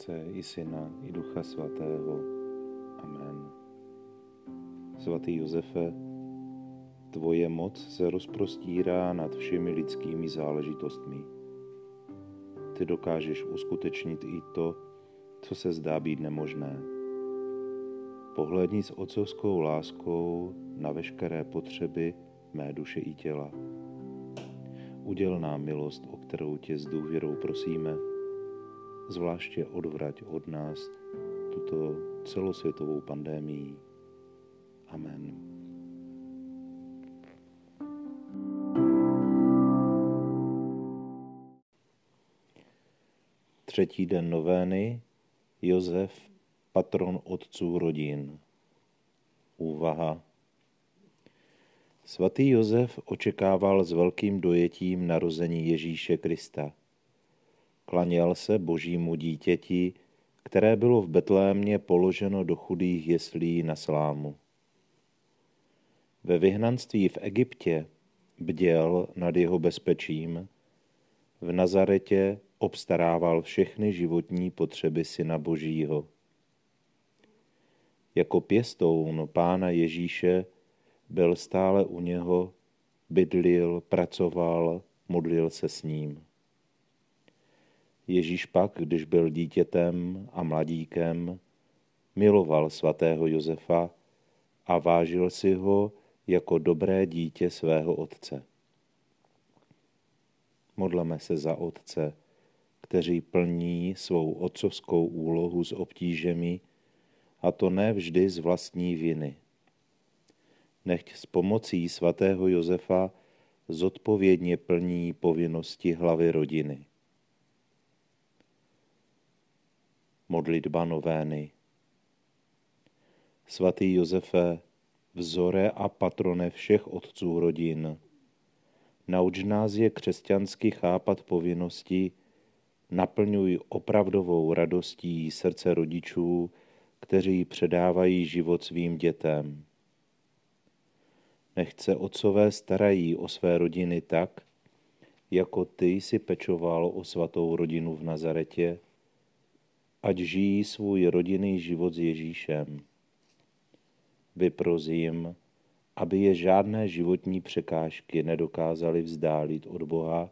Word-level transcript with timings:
Otce 0.00 0.24
i 0.32 0.42
Syna 0.42 0.90
i 1.04 1.12
Ducha 1.12 1.42
Svatého. 1.42 2.20
Amen. 3.04 3.36
Svatý 4.98 5.36
Josefe, 5.36 5.92
tvoje 7.10 7.48
moc 7.48 7.76
se 7.76 8.10
rozprostírá 8.10 9.12
nad 9.12 9.36
všemi 9.36 9.70
lidskými 9.70 10.28
záležitostmi. 10.28 11.20
Ty 12.78 12.86
dokážeš 12.86 13.44
uskutečnit 13.44 14.24
i 14.24 14.40
to, 14.54 14.76
co 15.42 15.54
se 15.54 15.72
zdá 15.72 16.00
být 16.00 16.20
nemožné. 16.20 16.80
Pohledni 18.34 18.82
s 18.82 18.90
otcovskou 18.90 19.60
láskou 19.60 20.54
na 20.76 20.92
veškeré 20.92 21.44
potřeby 21.44 22.14
mé 22.54 22.72
duše 22.72 23.00
i 23.00 23.14
těla. 23.14 23.52
Uděl 25.04 25.40
nám 25.40 25.60
milost, 25.62 26.08
o 26.10 26.16
kterou 26.16 26.56
tě 26.56 26.78
s 26.78 26.86
důvěrou 26.86 27.34
prosíme, 27.34 28.09
zvláště 29.10 29.66
odvrať 29.66 30.22
od 30.22 30.48
nás 30.48 30.78
tuto 31.52 31.94
celosvětovou 32.24 33.00
pandémii. 33.00 33.76
Amen. 34.88 35.50
Třetí 43.64 44.06
den 44.06 44.30
novény 44.30 45.00
Josef, 45.62 46.12
patron 46.72 47.20
otců 47.24 47.78
rodin. 47.78 48.38
Úvaha. 49.56 50.22
Svatý 52.04 52.48
Josef 52.48 53.00
očekával 53.04 53.84
s 53.84 53.92
velkým 53.92 54.40
dojetím 54.40 55.06
narození 55.06 55.68
Ježíše 55.68 56.16
Krista. 56.16 56.72
Klaněl 57.90 58.34
se 58.34 58.58
božímu 58.58 59.14
dítěti, 59.14 59.92
které 60.42 60.76
bylo 60.76 61.02
v 61.02 61.08
Betlémě 61.08 61.78
položeno 61.78 62.44
do 62.44 62.56
chudých 62.56 63.08
jeslí 63.08 63.62
na 63.62 63.76
slámu. 63.76 64.36
Ve 66.24 66.38
vyhnanství 66.38 67.08
v 67.08 67.18
Egyptě 67.20 67.86
bděl 68.38 69.08
nad 69.16 69.36
jeho 69.36 69.58
bezpečím, 69.58 70.48
v 71.40 71.52
Nazaretě 71.52 72.38
obstarával 72.58 73.42
všechny 73.42 73.92
životní 73.92 74.50
potřeby 74.50 75.04
Syna 75.04 75.38
Božího. 75.38 76.06
Jako 78.14 78.40
pěstoun 78.40 79.28
Pána 79.32 79.70
Ježíše 79.70 80.44
byl 81.08 81.36
stále 81.36 81.84
u 81.84 82.00
něho, 82.00 82.54
bydlil, 83.08 83.80
pracoval, 83.80 84.82
modlil 85.08 85.50
se 85.50 85.68
s 85.68 85.82
ním. 85.82 86.29
Ježíš 88.10 88.46
pak, 88.46 88.72
když 88.74 89.04
byl 89.04 89.28
dítětem 89.28 90.28
a 90.32 90.42
mladíkem, 90.42 91.38
miloval 92.16 92.70
svatého 92.70 93.26
Josefa 93.26 93.90
a 94.66 94.78
vážil 94.78 95.30
si 95.30 95.54
ho 95.54 95.92
jako 96.26 96.58
dobré 96.58 97.06
dítě 97.06 97.50
svého 97.50 97.94
otce. 97.94 98.42
Modleme 100.76 101.18
se 101.18 101.36
za 101.36 101.54
otce, 101.54 102.14
kteří 102.80 103.20
plní 103.20 103.94
svou 103.96 104.32
otcovskou 104.32 105.06
úlohu 105.06 105.64
s 105.64 105.72
obtížemi, 105.72 106.60
a 107.42 107.52
to 107.52 107.70
ne 107.70 107.92
vždy 107.92 108.30
z 108.30 108.38
vlastní 108.38 108.94
viny. 108.96 109.36
Nechť 110.84 111.12
s 111.14 111.26
pomocí 111.26 111.88
svatého 111.88 112.48
Josefa 112.48 113.10
zodpovědně 113.68 114.56
plní 114.56 115.12
povinnosti 115.12 115.92
hlavy 115.92 116.30
rodiny. 116.30 116.89
Modlitba 120.30 120.84
novény. 120.84 121.50
Svatý 123.46 123.94
Josefe, 123.94 124.60
vzore 125.14 125.70
a 125.70 125.88
patrone 125.88 126.50
všech 126.50 126.88
otců 126.88 127.40
rodin, 127.40 127.98
nauč 129.08 129.42
nás 129.44 129.74
je 129.74 129.90
křesťansky 129.90 130.70
chápat 130.70 131.22
povinnosti, 131.22 132.12
naplňuj 132.90 133.58
opravdovou 133.68 134.54
radostí 134.54 135.30
srdce 135.30 135.74
rodičů, 135.74 136.50
kteří 137.00 137.44
předávají 137.44 138.26
život 138.26 138.62
svým 138.62 138.98
dětem. 138.98 139.64
Nechce 141.56 141.96
otcové 141.96 142.52
starají 142.52 143.16
o 143.16 143.28
své 143.28 143.58
rodiny 143.58 144.00
tak, 144.00 144.40
jako 145.30 145.64
ty 145.64 145.86
jsi 145.86 146.18
pečoval 146.18 146.86
o 146.94 147.04
svatou 147.04 147.56
rodinu 147.56 147.96
v 147.96 148.02
Nazaretě, 148.02 148.78
ať 150.02 150.18
žijí 150.18 150.64
svůj 150.64 151.06
rodinný 151.06 151.60
život 151.60 151.94
s 151.94 151.98
Ježíšem. 151.98 152.80
Vyprozím, 154.36 155.36
aby 155.96 156.18
je 156.18 156.34
žádné 156.34 156.88
životní 156.88 157.40
překážky 157.40 158.22
nedokázaly 158.22 159.02
vzdálit 159.02 159.66
od 159.66 159.82
Boha 159.82 160.30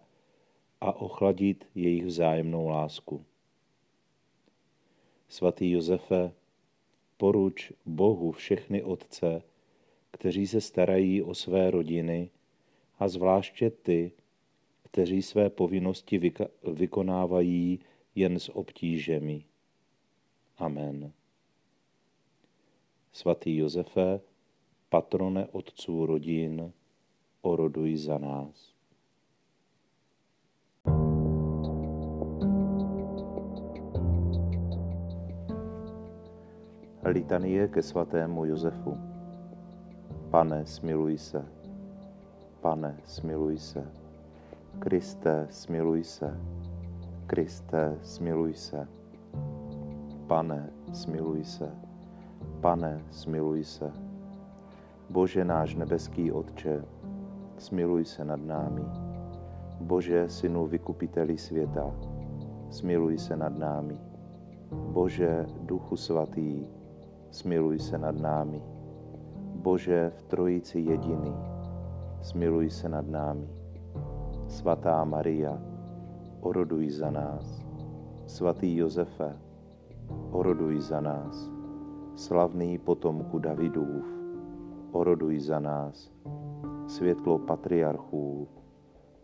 a 0.80 0.92
ochladit 0.92 1.64
jejich 1.74 2.04
vzájemnou 2.06 2.68
lásku. 2.68 3.24
Svatý 5.28 5.70
Josefe, 5.70 6.32
poruč 7.16 7.72
Bohu 7.86 8.32
všechny 8.32 8.82
otce, 8.82 9.42
kteří 10.10 10.46
se 10.46 10.60
starají 10.60 11.22
o 11.22 11.34
své 11.34 11.70
rodiny 11.70 12.30
a 12.98 13.08
zvláště 13.08 13.70
ty, 13.70 14.12
kteří 14.82 15.22
své 15.22 15.50
povinnosti 15.50 16.32
vykonávají 16.72 17.78
jen 18.14 18.38
s 18.38 18.56
obtížemi. 18.56 19.44
Amen. 20.58 21.12
Svatý 23.12 23.56
Josefe, 23.56 24.20
patrone 24.88 25.46
otců 25.46 26.06
rodin, 26.06 26.72
oroduj 27.42 27.96
za 27.96 28.18
nás. 28.18 28.74
Litanie 37.04 37.68
ke 37.68 37.82
svatému 37.82 38.44
Josefu. 38.44 38.98
Pane, 40.30 40.66
smiluj 40.66 41.18
se. 41.18 41.42
Pane, 42.60 43.00
smiluj 43.04 43.58
se. 43.58 43.92
Kriste, 44.78 45.46
smiluj 45.50 46.04
se. 46.04 46.40
Kriste, 47.26 47.98
smiluj 48.02 48.54
se. 48.54 48.97
Pane, 50.28 50.70
smiluj 50.92 51.44
se. 51.44 51.72
Pane, 52.60 53.00
smiluj 53.10 53.64
se. 53.64 53.92
Bože 55.08 55.44
náš 55.44 55.74
nebeský 55.74 56.32
Otče, 56.32 56.84
smiluj 57.56 58.04
se 58.04 58.24
nad 58.24 58.40
námi. 58.40 58.84
Bože, 59.80 60.28
Synu 60.28 60.66
vykupiteli 60.66 61.38
světa, 61.38 61.88
smiluj 62.70 63.18
se 63.18 63.36
nad 63.36 63.58
námi. 63.58 63.96
Bože, 64.92 65.46
Duchu 65.64 65.96
Svatý, 65.96 66.66
smiluj 67.30 67.78
se 67.78 67.98
nad 67.98 68.20
námi. 68.20 68.62
Bože, 69.54 70.12
v 70.16 70.22
Trojici 70.22 70.80
jediný, 70.80 71.32
smiluj 72.20 72.70
se 72.70 72.88
nad 72.88 73.08
námi. 73.08 73.48
Svatá 74.48 75.04
Maria, 75.04 75.56
oroduj 76.40 76.90
za 76.90 77.10
nás. 77.10 77.64
Svatý 78.26 78.76
Josefe, 78.76 79.47
oroduj 80.30 80.80
za 80.80 81.00
nás. 81.00 81.50
Slavný 82.14 82.78
potomku 82.78 83.38
Davidův, 83.38 84.04
oroduj 84.92 85.40
za 85.40 85.60
nás. 85.60 86.12
Světlo 86.86 87.38
patriarchů, 87.38 88.48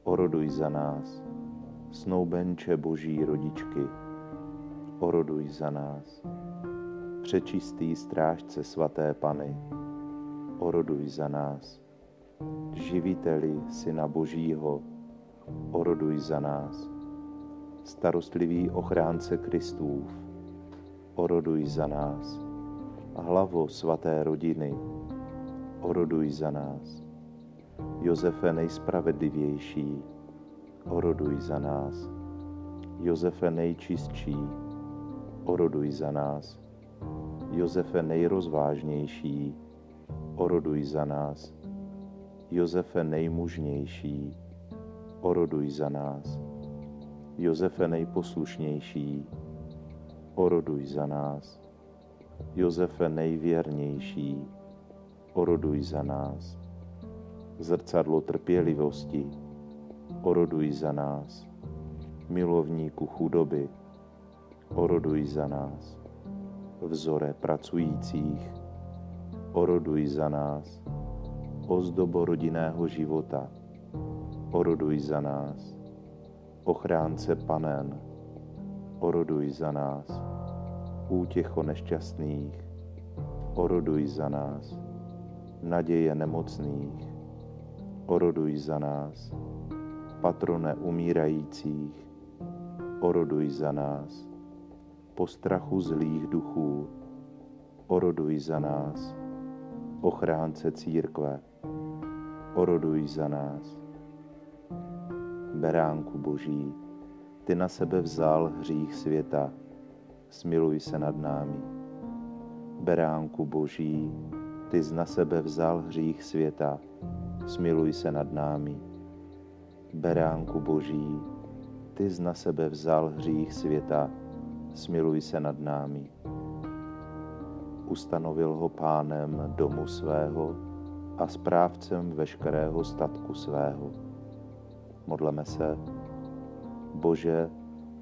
oroduj 0.05 0.49
za 0.49 0.69
nás. 0.69 1.23
Snoubenče 1.91 2.77
boží 2.77 3.25
rodičky, 3.25 3.87
oroduj 4.99 5.49
za 5.49 5.71
nás. 5.71 6.23
Přečistý 7.23 7.97
strážce 7.97 8.65
svaté 8.65 9.15
Pany, 9.15 9.57
oroduj 10.59 11.09
za 11.09 11.29
nás. 11.29 11.81
Živiteli 12.73 13.63
Syna 13.69 14.09
Božího, 14.09 14.83
oroduj 15.73 16.19
za 16.19 16.41
nás. 16.41 16.91
Starostlivý 17.85 18.71
ochránce 18.71 19.37
Kristův, 19.37 20.24
oroduj 21.15 21.67
za 21.67 21.87
nás. 21.87 22.41
Hlavo 23.15 23.69
svaté 23.69 24.25
rodiny, 24.25 24.75
oroduj 25.81 26.31
za 26.31 26.51
nás. 26.51 27.03
Josefe 28.01 28.53
nejspravedlivější, 28.53 30.03
oroduj 30.91 31.41
za 31.41 31.59
nás. 31.59 32.11
Josefe 33.01 33.51
nejčistší, 33.51 34.37
oroduj 35.45 35.91
za 35.91 36.11
nás. 36.11 36.59
Josefe 37.51 38.03
nejrozvážnější, 38.03 39.55
oroduj 40.37 40.83
za 40.85 41.05
nás. 41.05 41.55
Josefe 42.51 43.05
nejmužnější, 43.05 44.37
oroduj 45.21 45.71
za 45.71 45.89
nás. 45.89 46.39
Josefe 47.39 47.89
nejposlušnější, 47.89 49.27
oroduj 50.35 50.87
za 50.87 51.07
nás. 51.07 51.61
Josefe 52.55 53.09
nejvěrnější, 53.09 54.45
oroduj 55.33 55.83
za 55.83 56.03
nás. 56.03 56.59
Zrcadlo 57.59 58.21
trpělivosti, 58.21 59.31
oroduj 60.23 60.73
za 60.73 60.93
nás. 60.93 61.47
Milovníku 62.29 63.07
chudoby, 63.07 63.69
oroduj 64.75 65.27
za 65.27 65.47
nás. 65.47 65.99
Vzore 66.83 67.35
pracujících, 67.35 68.51
oroduj 69.53 70.07
za 70.07 70.29
nás. 70.29 70.83
Ozdobo 71.69 72.25
rodinného 72.25 72.89
života, 72.89 73.49
oroduj 74.51 74.99
za 74.99 75.21
nás. 75.21 75.75
Ochránce 76.65 77.37
panen, 77.37 78.01
oroduj 79.05 79.51
za 79.61 79.69
nás. 79.69 80.09
Útěcho 81.09 81.63
nešťastných, 81.63 82.57
oroduj 83.55 84.07
za 84.07 84.29
nás. 84.29 84.81
Naděje 85.63 86.15
nemocných, 86.15 87.05
oroduj 88.07 88.57
za 88.57 88.79
nás. 88.79 89.33
Patrone 90.21 90.75
umírajících, 90.75 91.93
oroduj 93.01 93.49
za 93.51 93.73
nás. 93.73 94.29
Po 95.15 95.27
strachu 95.27 95.81
zlých 95.81 96.27
duchů, 96.27 96.89
oroduj 97.87 98.39
za 98.39 98.59
nás. 98.59 99.17
Ochránce 100.01 100.73
církve, 100.73 101.41
oroduj 102.55 103.09
za 103.09 103.29
nás. 103.29 103.81
Beránku 105.55 106.19
Boží, 106.19 106.84
ty 107.45 107.55
na 107.55 107.69
sebe 107.69 108.01
vzal 108.01 108.53
hřích 108.59 108.95
světa, 108.95 109.51
smiluj 110.31 110.81
se 110.81 110.99
nad 110.99 111.17
námi. 111.17 111.61
Beránku 112.81 113.47
Boží, 113.47 114.13
ty 114.69 114.83
z 114.83 114.93
na 114.93 115.05
sebe 115.05 115.43
vzal 115.43 115.83
hřích 115.83 116.23
světa, 116.23 116.79
smiluj 117.47 117.93
se 117.93 118.13
nad 118.13 118.33
námi. 118.33 118.81
Beránku 119.95 120.61
Boží, 120.61 121.21
ty 121.95 122.11
z 122.11 122.21
na 122.21 122.35
sebe 122.35 122.69
vzal 122.69 123.09
hřích 123.09 123.53
světa, 123.53 124.11
smiluj 124.75 125.21
se 125.21 125.41
nad 125.41 125.61
námi. 125.61 126.11
Ustanovil 127.87 128.53
ho 128.53 128.69
pánem 128.69 129.53
domu 129.57 129.87
svého 129.87 130.57
a 131.19 131.27
správcem 131.27 132.13
veškerého 132.13 132.85
statku 132.85 133.35
svého. 133.35 133.91
Modleme 135.07 135.45
se, 135.45 135.79
Bože, 136.95 137.51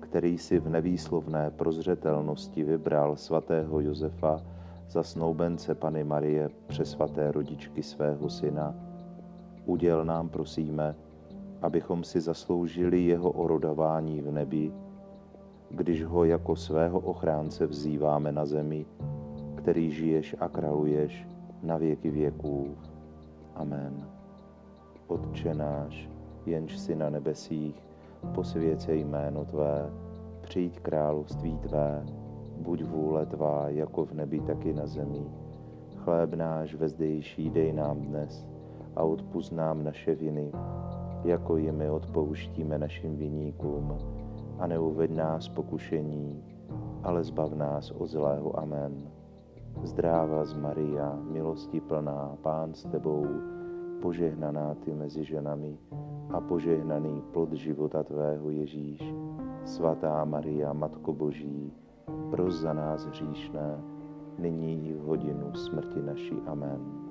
který 0.00 0.38
si 0.38 0.58
v 0.58 0.68
nevýslovné 0.68 1.50
prozřetelnosti 1.50 2.64
vybral 2.64 3.16
svatého 3.16 3.80
Josefa 3.80 4.40
za 4.88 5.02
snoubence 5.02 5.74
Pany 5.74 6.04
Marie 6.04 6.50
přesvaté 6.66 7.32
rodičky 7.32 7.82
svého 7.82 8.30
syna, 8.30 8.74
uděl 9.66 10.04
nám, 10.04 10.28
prosíme, 10.28 10.94
abychom 11.62 12.04
si 12.04 12.20
zasloužili 12.20 13.04
jeho 13.04 13.30
orodování 13.30 14.20
v 14.20 14.30
nebi, 14.32 14.72
když 15.70 16.04
ho 16.04 16.24
jako 16.24 16.56
svého 16.56 17.00
ochránce 17.00 17.66
vzýváme 17.66 18.32
na 18.32 18.46
zemi, 18.46 18.86
který 19.54 19.90
žiješ 19.90 20.36
a 20.40 20.48
kraluješ 20.48 21.26
na 21.62 21.76
věky 21.76 22.10
věků. 22.10 22.76
Amen. 23.54 24.08
Otče 25.06 25.54
náš, 25.54 26.08
jenž 26.46 26.78
si 26.78 26.96
na 26.96 27.10
nebesích, 27.10 27.91
posvěcej 28.34 29.04
jméno 29.04 29.44
Tvé, 29.44 29.90
přijď 30.40 30.80
království 30.80 31.58
Tvé, 31.58 32.04
buď 32.56 32.84
vůle 32.84 33.26
Tvá 33.26 33.68
jako 33.68 34.04
v 34.04 34.12
nebi, 34.12 34.40
tak 34.40 34.66
i 34.66 34.72
na 34.72 34.86
zemi. 34.86 35.26
Chléb 35.96 36.34
náš 36.34 36.74
vezdejší 36.74 37.50
dej 37.50 37.72
nám 37.72 38.00
dnes 38.00 38.46
a 38.96 39.02
odpust 39.02 39.52
nám 39.52 39.84
naše 39.84 40.14
viny, 40.14 40.52
jako 41.24 41.56
i 41.56 41.72
my 41.72 41.90
odpouštíme 41.90 42.78
našim 42.78 43.16
viníkům. 43.16 43.98
A 44.58 44.66
neuved 44.66 45.10
nás 45.10 45.48
pokušení, 45.48 46.44
ale 47.02 47.24
zbav 47.24 47.52
nás 47.52 47.90
od 47.90 48.06
zlého. 48.06 48.58
Amen. 48.58 49.10
Zdráva 49.82 50.44
z 50.44 50.54
Maria, 50.54 51.18
milosti 51.30 51.80
plná, 51.80 52.36
Pán 52.42 52.74
s 52.74 52.84
Tebou, 52.84 53.26
požehnaná 54.02 54.74
Ty 54.74 54.94
mezi 54.94 55.24
ženami 55.24 55.78
a 56.32 56.40
požehnaný 56.40 57.22
plod 57.32 57.52
života 57.52 58.02
Tvého 58.02 58.50
Ježíš. 58.50 59.04
Svatá 59.64 60.24
Maria, 60.24 60.72
Matko 60.72 61.12
Boží, 61.12 61.72
pros 62.30 62.54
za 62.54 62.72
nás 62.72 63.06
hříšné, 63.06 63.84
nyní 64.38 64.88
i 64.88 64.92
v 64.92 65.00
hodinu 65.00 65.54
smrti 65.54 66.02
naší. 66.02 66.36
Amen. 66.46 67.01